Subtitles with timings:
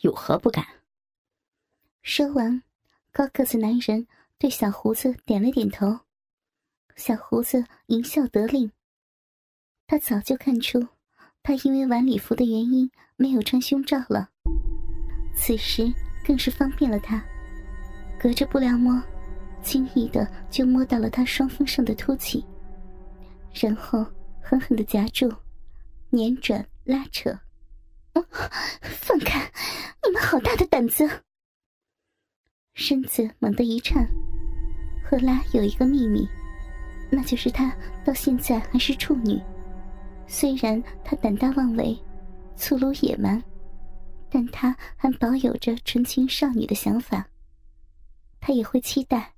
[0.00, 0.64] 有何不敢？
[2.02, 2.62] 说完，
[3.12, 4.06] 高个子男人
[4.38, 6.00] 对小胡子点了点头。
[6.96, 8.70] 小胡子淫笑得令。
[9.86, 10.86] 他早就看出，
[11.42, 14.30] 他因为晚礼服的原因没有穿胸罩了。
[15.34, 15.92] 此时
[16.24, 17.24] 更是方便了他，
[18.18, 19.02] 隔着布料摸，
[19.62, 22.44] 轻易的就摸到了他双峰上的凸起，
[23.52, 24.04] 然后
[24.42, 25.32] 狠狠的夹住，
[26.10, 27.38] 捻转拉扯。
[28.82, 29.50] 放开！
[30.04, 31.08] 你们好大的胆子！
[32.74, 34.06] 身子猛地一颤。
[35.04, 36.28] 赫拉有一个秘密。
[37.08, 37.72] 那就是她
[38.04, 39.40] 到现在还是处女，
[40.26, 41.96] 虽然她胆大妄为、
[42.56, 43.40] 粗鲁野蛮，
[44.28, 47.24] 但她还保有着纯情少女的想法。
[48.40, 49.32] 她也会期待，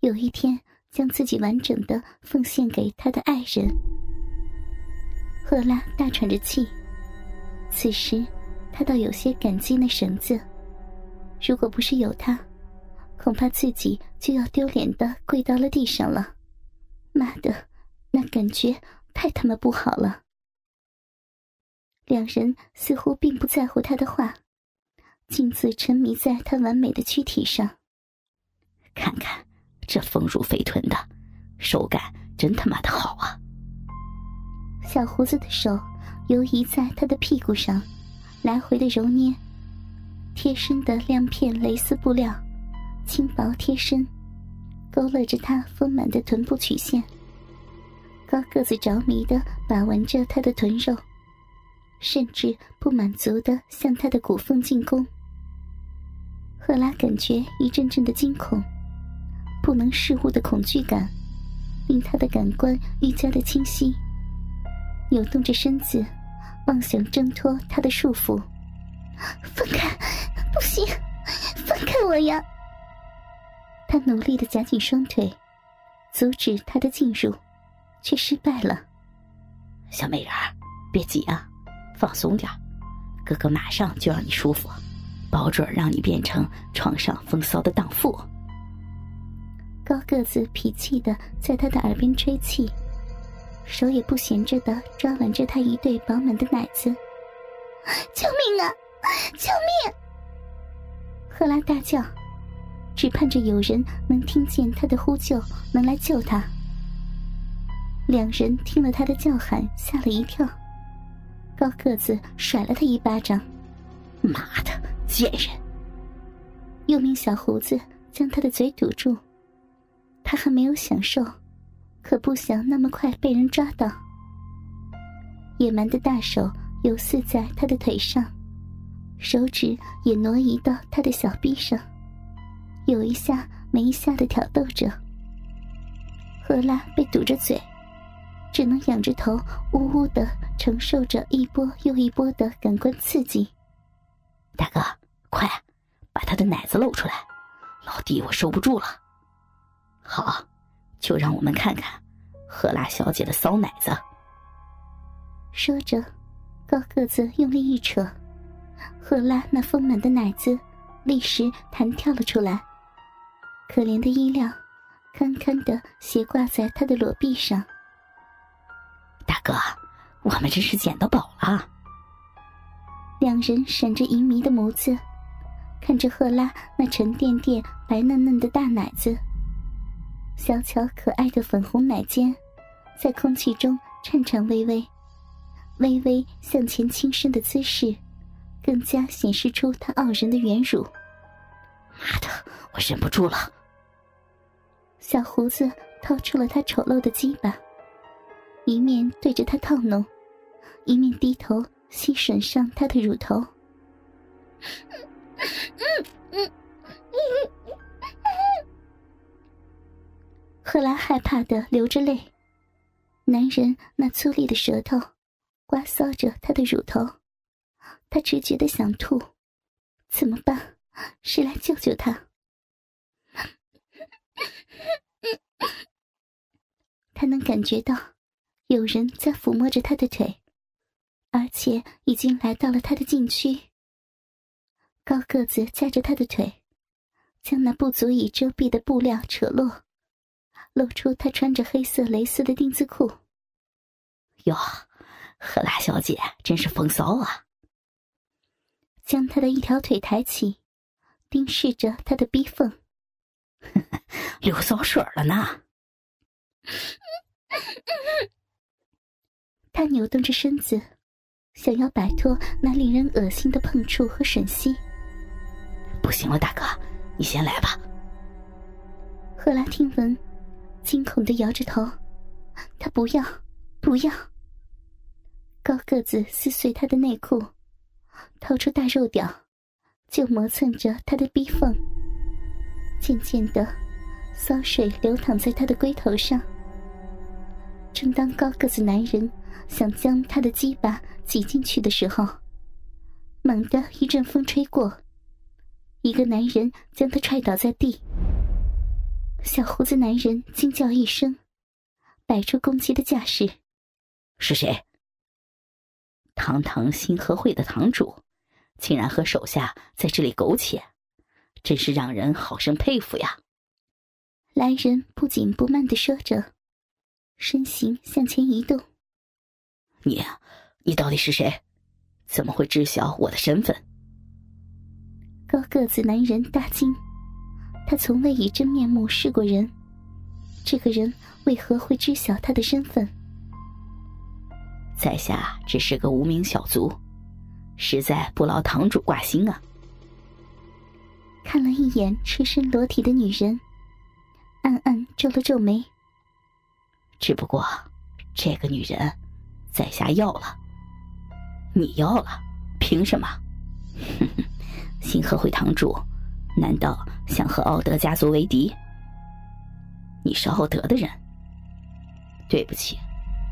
[0.00, 0.58] 有一天
[0.90, 3.68] 将自己完整的奉献给她的爱人。
[5.44, 6.66] 赫拉大喘着气，
[7.74, 8.24] 此时
[8.72, 10.40] 他倒有些感激那绳子，
[11.42, 12.38] 如果不是有他，
[13.18, 16.34] 恐怕自己就要丢脸的跪到了地上了。
[17.12, 17.52] 妈的，
[18.12, 18.80] 那感觉
[19.12, 20.22] 太他妈不好了。
[22.06, 24.34] 两人似乎并不在乎他的话，
[25.28, 27.68] 径自沉迷在他完美的躯体上。
[28.94, 29.44] 看看
[29.86, 30.96] 这丰乳肥臀的，
[31.58, 32.00] 手感
[32.38, 33.36] 真他妈的好啊！
[34.86, 35.76] 小胡子的手
[36.28, 37.80] 游移在他的屁股上，
[38.42, 39.34] 来回的揉捏，
[40.34, 42.34] 贴身的亮片蕾丝布料，
[43.06, 44.06] 轻薄贴身。
[44.90, 47.02] 勾勒着她丰满的臀部曲线，
[48.28, 50.96] 高个子着迷的把玩着她的臀肉，
[51.98, 55.04] 甚至不满足的向她的骨缝进攻。
[56.60, 58.62] 赫拉感觉一阵阵的惊恐，
[59.64, 61.08] 不能视物的恐惧感，
[61.88, 63.92] 令她的感官愈加的清晰，
[65.10, 66.04] 扭动着身子，
[66.66, 68.40] 妄想挣脱他的束缚。
[69.42, 69.88] 放开！
[70.52, 70.84] 不行！
[71.66, 72.42] 放开我呀！
[73.86, 75.32] 他努力的夹紧双腿，
[76.12, 77.34] 阻止他的进入，
[78.02, 78.80] 却失败了。
[79.90, 80.52] 小美人儿，
[80.92, 81.46] 别急啊，
[81.96, 82.50] 放松点
[83.24, 84.68] 哥哥马上就让你舒服，
[85.30, 88.12] 保准让你变成床上风骚的荡妇。
[89.84, 92.68] 高个子脾气的在他的耳边吹气，
[93.64, 96.94] 手也不闲着的抓玩着他一对饱满的奶子。
[98.14, 98.70] 救命啊！
[99.36, 99.50] 救
[99.84, 99.94] 命！
[101.28, 102.02] 赫拉大叫。
[102.96, 105.42] 只盼着有人能听见他的呼救，
[105.72, 106.42] 能来救他。
[108.06, 110.48] 两人听了他的叫喊，吓了一跳。
[111.56, 113.40] 高个子甩了他一巴掌
[114.22, 114.70] ：“妈的，
[115.08, 115.50] 贱人！”
[116.86, 117.78] 又命小胡子
[118.12, 119.16] 将他的嘴堵住。
[120.22, 121.24] 他还没有享受，
[122.04, 123.90] 可不想那么快被人抓到。
[125.58, 126.50] 野蛮的大手
[126.82, 128.24] 游四在他的腿上，
[129.18, 131.78] 手指也挪移到他的小臂上。
[132.86, 134.92] 有一下没一下的挑逗着，
[136.44, 137.58] 赫拉被堵着嘴，
[138.52, 139.40] 只能仰着头，
[139.72, 140.28] 呜呜的
[140.58, 143.48] 承受着一波又一波的感官刺激。
[144.54, 144.80] 大哥，
[145.30, 145.48] 快
[146.12, 147.14] 把他的奶子露出来，
[147.86, 148.84] 老弟我受不住了。
[150.02, 150.44] 好，
[151.04, 152.00] 就让我们看看
[152.48, 153.94] 赫拉小姐的骚奶子。
[155.52, 156.02] 说着，
[156.66, 158.02] 高个子用力一扯，
[159.02, 160.58] 赫拉那丰满的奶子
[161.02, 162.58] 立时弹跳了出来。
[163.68, 164.48] 可怜的衣料，
[165.12, 167.62] 堪堪的斜挂在他的裸臂上。
[169.26, 169.52] 大哥，
[170.22, 171.68] 我们真是捡到宝了。
[173.20, 174.96] 两人闪着淫迷的眸子，
[175.82, 179.14] 看着赫拉那沉甸甸、白嫩嫩的大奶子，
[180.36, 182.34] 小巧可爱的粉红奶尖，
[183.00, 184.86] 在空气中颤颤巍巍，
[185.78, 187.94] 微微向前倾身的姿势，
[188.62, 190.82] 更加显示出她傲人的圆乳。
[191.98, 192.28] 妈的，
[192.72, 193.36] 我忍不住了！
[194.98, 195.70] 小胡子
[196.02, 197.56] 掏出了他丑陋的鸡巴，
[198.64, 200.04] 一面对着他套弄，
[200.84, 203.36] 一面低头吸吮上他的乳头。
[205.38, 205.46] 嗯
[205.78, 206.52] 嗯嗯
[207.12, 207.50] 嗯
[210.74, 212.32] 赫拉害怕的流着泪，
[213.26, 214.98] 男人那粗粝的舌头
[215.66, 217.20] 刮搔着她的乳头，
[218.10, 219.22] 她直觉的想吐，
[220.08, 220.76] 怎么办？
[221.22, 222.26] 谁来救救他？
[227.14, 227.94] 他能感觉到
[228.66, 230.40] 有人在抚摸着他的腿，
[231.30, 233.70] 而且已经来到了他的禁区。
[235.04, 236.64] 高个子夹着他的腿，
[237.42, 239.83] 将那不足以遮蔽的布料扯落，
[240.74, 243.10] 露出他穿着黑色蕾丝的丁字裤。
[244.44, 244.54] 哟，
[245.38, 247.44] 赫拉小姐真是风骚啊！
[249.04, 250.60] 将他的一条腿抬起，
[251.30, 252.80] 盯视着他的逼缝。
[254.40, 255.62] 流骚水了呢！
[259.72, 260.80] 他扭动着身子，
[261.54, 264.74] 想要摆脱那令人恶心的碰触和吮吸。
[266.02, 266.62] 不行了，大哥，
[267.16, 267.78] 你先来吧。
[269.36, 270.16] 赫拉听闻，
[270.84, 271.84] 惊恐的摇着头。
[272.78, 273.24] 他不要，
[273.80, 274.12] 不要。
[275.62, 277.42] 高个子撕碎他的内裤，
[278.38, 279.28] 掏出大肉屌，
[280.08, 281.74] 就磨蹭着他的逼缝。
[283.00, 283.66] 渐渐的，
[284.34, 286.40] 骚水流淌在他的龟头上。
[287.92, 289.30] 正当高个子男人
[289.68, 292.26] 想将他的鸡巴挤进去的时候，
[293.42, 294.96] 猛地一阵风吹过，
[296.02, 298.00] 一个男人将他踹倒在地。
[299.44, 301.36] 小胡子男人惊叫一声，
[302.24, 303.48] 摆出攻击的架势。
[304.38, 304.84] 是谁？
[306.34, 308.16] 堂堂新和会的堂主，
[308.78, 310.82] 竟然和手下在这里苟且，
[311.62, 313.38] 真是让人好生佩服呀！
[314.54, 316.54] 来人不紧不慢的说着，
[317.36, 318.82] 身形向前移动。
[320.04, 320.24] 你，
[320.84, 321.60] 你到底是谁？
[322.24, 323.76] 怎么会知晓我的身份？
[325.46, 326.92] 高个子男人大惊。
[327.94, 329.70] 他从未以真面目示过人，
[330.64, 331.14] 这个人
[331.44, 333.08] 为何会知晓他的身份？
[334.98, 336.92] 在下只是个无名小卒，
[337.76, 339.62] 实在不劳堂主挂心啊。
[341.44, 343.60] 看了一眼赤身裸体的女人，
[344.62, 345.84] 暗暗皱了皱眉。
[347.20, 347.64] 只不过，
[348.34, 349.12] 这个女人，
[349.70, 350.58] 在下要了。
[351.72, 352.40] 你要了？
[352.80, 353.28] 凭什么？
[354.18, 354.44] 哼哼，
[355.00, 355.96] 星河会堂主。
[356.56, 358.74] 难道想和奥德家族为敌？
[360.24, 361.10] 你是奥德的人？
[362.48, 362.98] 对不起，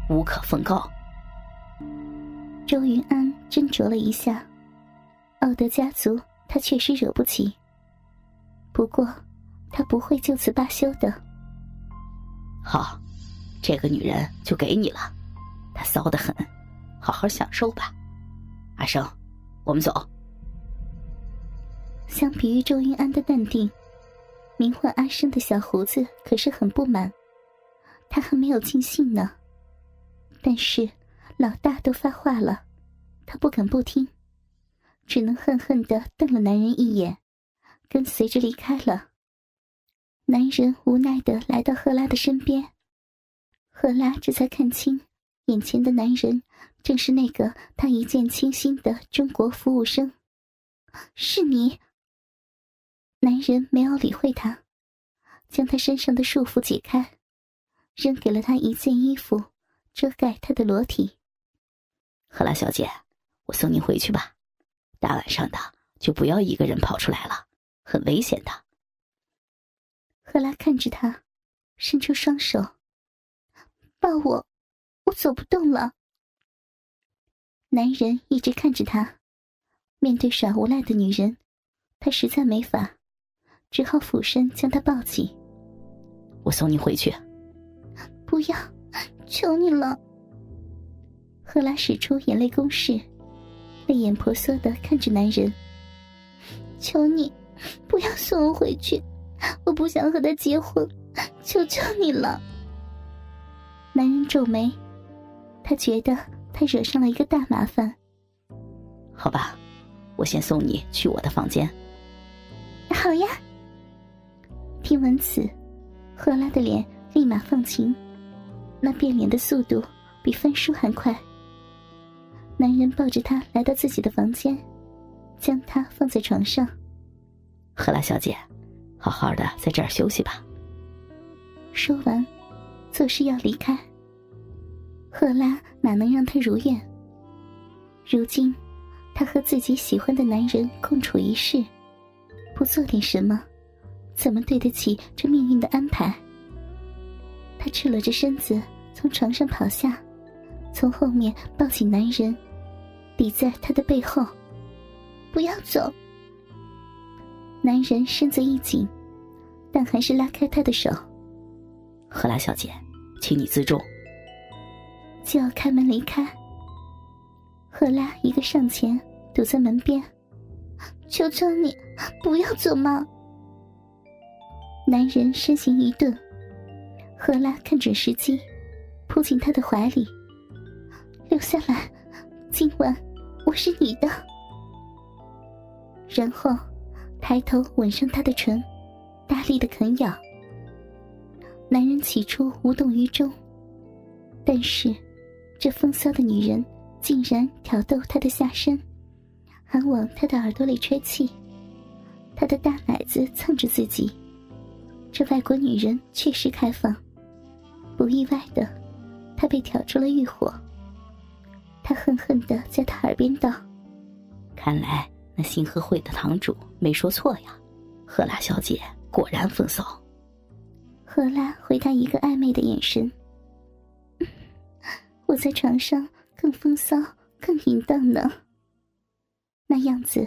[0.08, 0.88] 无可奉告。
[2.66, 4.44] 周云安斟酌了一下，
[5.40, 7.54] 奥德家族他确实惹不起，
[8.72, 9.06] 不过
[9.70, 11.12] 他不会就此罢休的。
[12.64, 12.98] 好，
[13.62, 15.00] 这个女人就给你了，
[15.74, 16.34] 她骚得很，
[17.00, 17.92] 好好享受吧。
[18.76, 19.06] 阿生，
[19.64, 20.08] 我们走。
[22.12, 23.68] 相比于周云安的淡定，
[24.58, 27.10] 名唤阿生的小胡子可是很不满。
[28.10, 29.32] 他还没有尽兴呢，
[30.42, 30.86] 但是
[31.38, 32.64] 老大都发话了，
[33.24, 34.06] 他不敢不听，
[35.06, 37.16] 只能恨恨的瞪了男人一眼，
[37.88, 39.08] 跟随着离开了。
[40.26, 42.68] 男人无奈的来到赫拉的身边，
[43.70, 45.00] 赫拉这才看清，
[45.46, 46.42] 眼前的男人
[46.82, 50.12] 正是那个他一见倾心的中国服务生，
[51.14, 51.80] 是你。
[53.24, 54.64] 男人没有理会她，
[55.48, 57.18] 将她身上的束缚解开，
[57.94, 59.44] 扔给了她一件衣服，
[59.94, 61.18] 遮盖她的裸体。
[62.26, 62.90] 赫拉小姐，
[63.44, 64.34] 我送您回去吧。
[64.98, 65.58] 大晚上的
[66.00, 67.46] 就不要一个人跑出来了，
[67.84, 68.50] 很危险的。
[70.24, 71.22] 赫拉看着他，
[71.76, 72.74] 伸出双手，
[74.00, 74.44] 抱我，
[75.04, 75.92] 我走不动了。
[77.68, 79.20] 男人一直看着他，
[80.00, 81.36] 面对耍无赖的女人，
[82.00, 82.96] 他实在没法。
[83.72, 85.34] 只好俯身将他抱起。
[86.44, 87.12] 我送你回去。
[88.24, 88.56] 不要，
[89.26, 89.98] 求你了。
[91.42, 93.00] 赫拉使出眼泪攻势，
[93.86, 95.52] 泪眼婆娑的看着男人。
[96.78, 97.32] 求你，
[97.88, 99.02] 不要送我回去，
[99.64, 100.86] 我不想和他结婚，
[101.42, 102.40] 求求你了。
[103.92, 104.70] 男人皱眉，
[105.62, 106.16] 他觉得
[106.52, 107.94] 他惹上了一个大麻烦。
[109.12, 109.56] 好吧，
[110.16, 111.68] 我先送你去我的房间。
[112.90, 113.26] 好呀。
[114.92, 115.48] 听闻此，
[116.14, 116.84] 赫拉的脸
[117.14, 117.94] 立马放晴，
[118.78, 119.82] 那变脸的速度
[120.22, 121.18] 比翻书还快。
[122.58, 124.54] 男人抱着她来到自己的房间，
[125.38, 126.68] 将她放在床上。
[127.74, 128.36] 赫拉小姐，
[128.98, 130.44] 好好的在这儿休息吧。
[131.72, 132.22] 说完，
[132.90, 133.74] 做事要离开。
[135.10, 136.78] 赫拉哪能让他如愿？
[138.04, 138.54] 如今，
[139.14, 141.64] 她和自己喜欢的男人共处一室，
[142.54, 143.42] 不做点什么？
[144.14, 146.12] 怎么对得起这命运的安排？
[147.58, 148.60] 他赤裸着身子
[148.92, 149.96] 从床上跑下，
[150.72, 152.36] 从后面抱起男人，
[153.16, 154.26] 抵在他的背后，
[155.32, 155.92] 不要走。
[157.62, 158.88] 男人身子一紧，
[159.70, 160.90] 但还是拉开她的手。
[162.08, 162.70] 赫拉小姐，
[163.20, 163.80] 请你自重。
[165.24, 166.26] 就要开门离开，
[167.70, 169.00] 赫拉一个上前
[169.32, 170.02] 堵在门边，
[171.08, 171.72] 求求你
[172.22, 173.06] 不要走嘛！
[174.92, 176.14] 男人身形一顿，
[177.18, 178.38] 赫拉看准时机，
[179.08, 180.06] 扑进他的怀里。
[181.30, 181.90] 留下来，
[182.50, 182.94] 今晚
[183.46, 184.08] 我是你的。
[186.10, 186.50] 然后
[187.22, 188.62] 抬头吻上他的唇，
[189.26, 190.12] 大力的啃咬。
[191.70, 193.32] 男人起初无动于衷，
[194.44, 194.94] 但是
[195.58, 196.62] 这风骚的女人
[197.00, 198.78] 竟然挑逗他的下身，
[199.64, 201.30] 还往他的耳朵里吹气。
[202.36, 204.12] 他的大奶子蹭着自己，
[205.12, 206.94] 这外国女人确实开放。
[207.96, 208.66] 不意外的，
[209.36, 210.52] 他被挑出了欲火。
[211.84, 213.52] 他恨恨的在他耳边道
[214.56, 217.56] ：“看来那星河会的堂主没说错呀，
[218.06, 219.84] 赫拉小姐果然风骚。”
[221.04, 223.10] 赫拉回他一个暧昧的眼神。
[225.26, 226.96] 我在床上更风骚、
[227.38, 228.30] 更淫荡呢。
[229.66, 230.26] 那样子，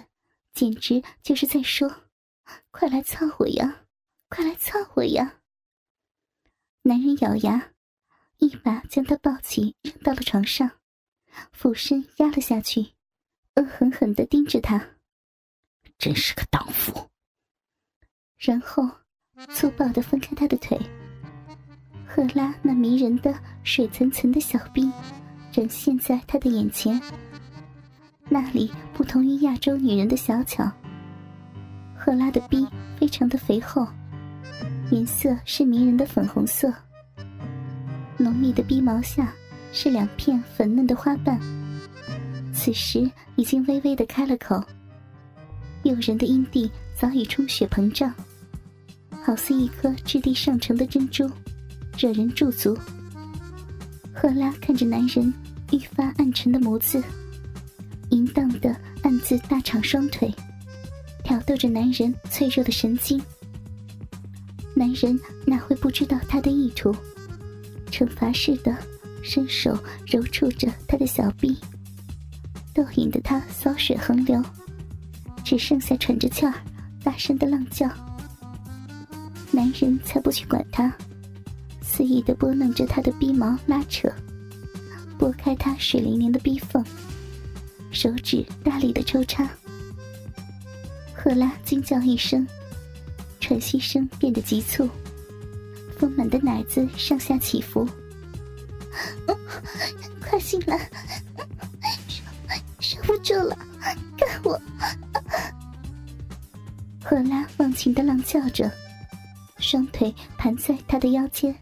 [0.54, 1.92] 简直就是在说
[2.72, 3.76] ：“快来操我呀，
[4.30, 5.40] 快来操我呀！”
[6.84, 7.72] 男人咬牙，
[8.38, 10.72] 一把将她抱起，扔到了床上，
[11.52, 12.94] 俯身压了下去，
[13.56, 14.90] 恶狠狠地盯着她。
[15.98, 17.10] 真是个荡妇。
[18.38, 18.90] 然后。
[19.50, 20.80] 粗暴的分开他的腿，
[22.08, 24.90] 赫拉那迷人的水层层的小臂
[25.52, 26.98] 展现在他的眼前。
[28.30, 30.72] 那里不同于亚洲女人的小巧，
[31.98, 32.66] 赫拉的臂
[32.98, 33.86] 非常的肥厚，
[34.92, 36.72] 颜色是迷人的粉红色。
[38.18, 39.34] 浓密的逼毛下
[39.74, 41.40] 是两片粉嫩的花瓣，
[42.54, 44.64] 此时已经微微的开了口，
[45.84, 48.14] 诱人的阴蒂早已充血膨胀。
[49.24, 51.30] 好似一颗质地上乘的珍珠，
[51.98, 52.78] 惹人驻足。
[54.14, 55.34] 赫拉看着男人
[55.72, 57.04] 愈发暗沉的眸子，
[58.12, 60.32] 淫荡的暗自大敞双腿，
[61.24, 63.20] 挑逗着男人脆弱的神经。
[64.76, 66.94] 男人哪会不知道他的意图？
[67.90, 68.76] 惩罚似的
[69.24, 71.58] 伸手揉触着他的小臂，
[72.74, 74.44] 逗引得他骚水横流，
[75.46, 76.54] 只剩下喘着气儿，
[77.02, 77.90] 大声的浪叫。
[79.50, 80.94] 男人才不去管他，
[81.82, 84.12] 肆意的拨弄着他的逼毛，拉扯，
[85.18, 86.84] 拨开他水灵灵的逼缝，
[87.92, 89.50] 手指大力的抽插。
[91.14, 92.46] 赫拉惊叫一声，
[93.48, 94.90] 喘息声变得急促，
[96.00, 97.88] 丰满的奶子上下起伏。
[100.20, 100.90] 快醒来，
[102.80, 103.56] 受受不住了，
[104.18, 104.60] 干我！
[107.04, 108.72] 赫拉忘情的浪叫着。
[109.60, 111.56] 双腿盘在他的腰间，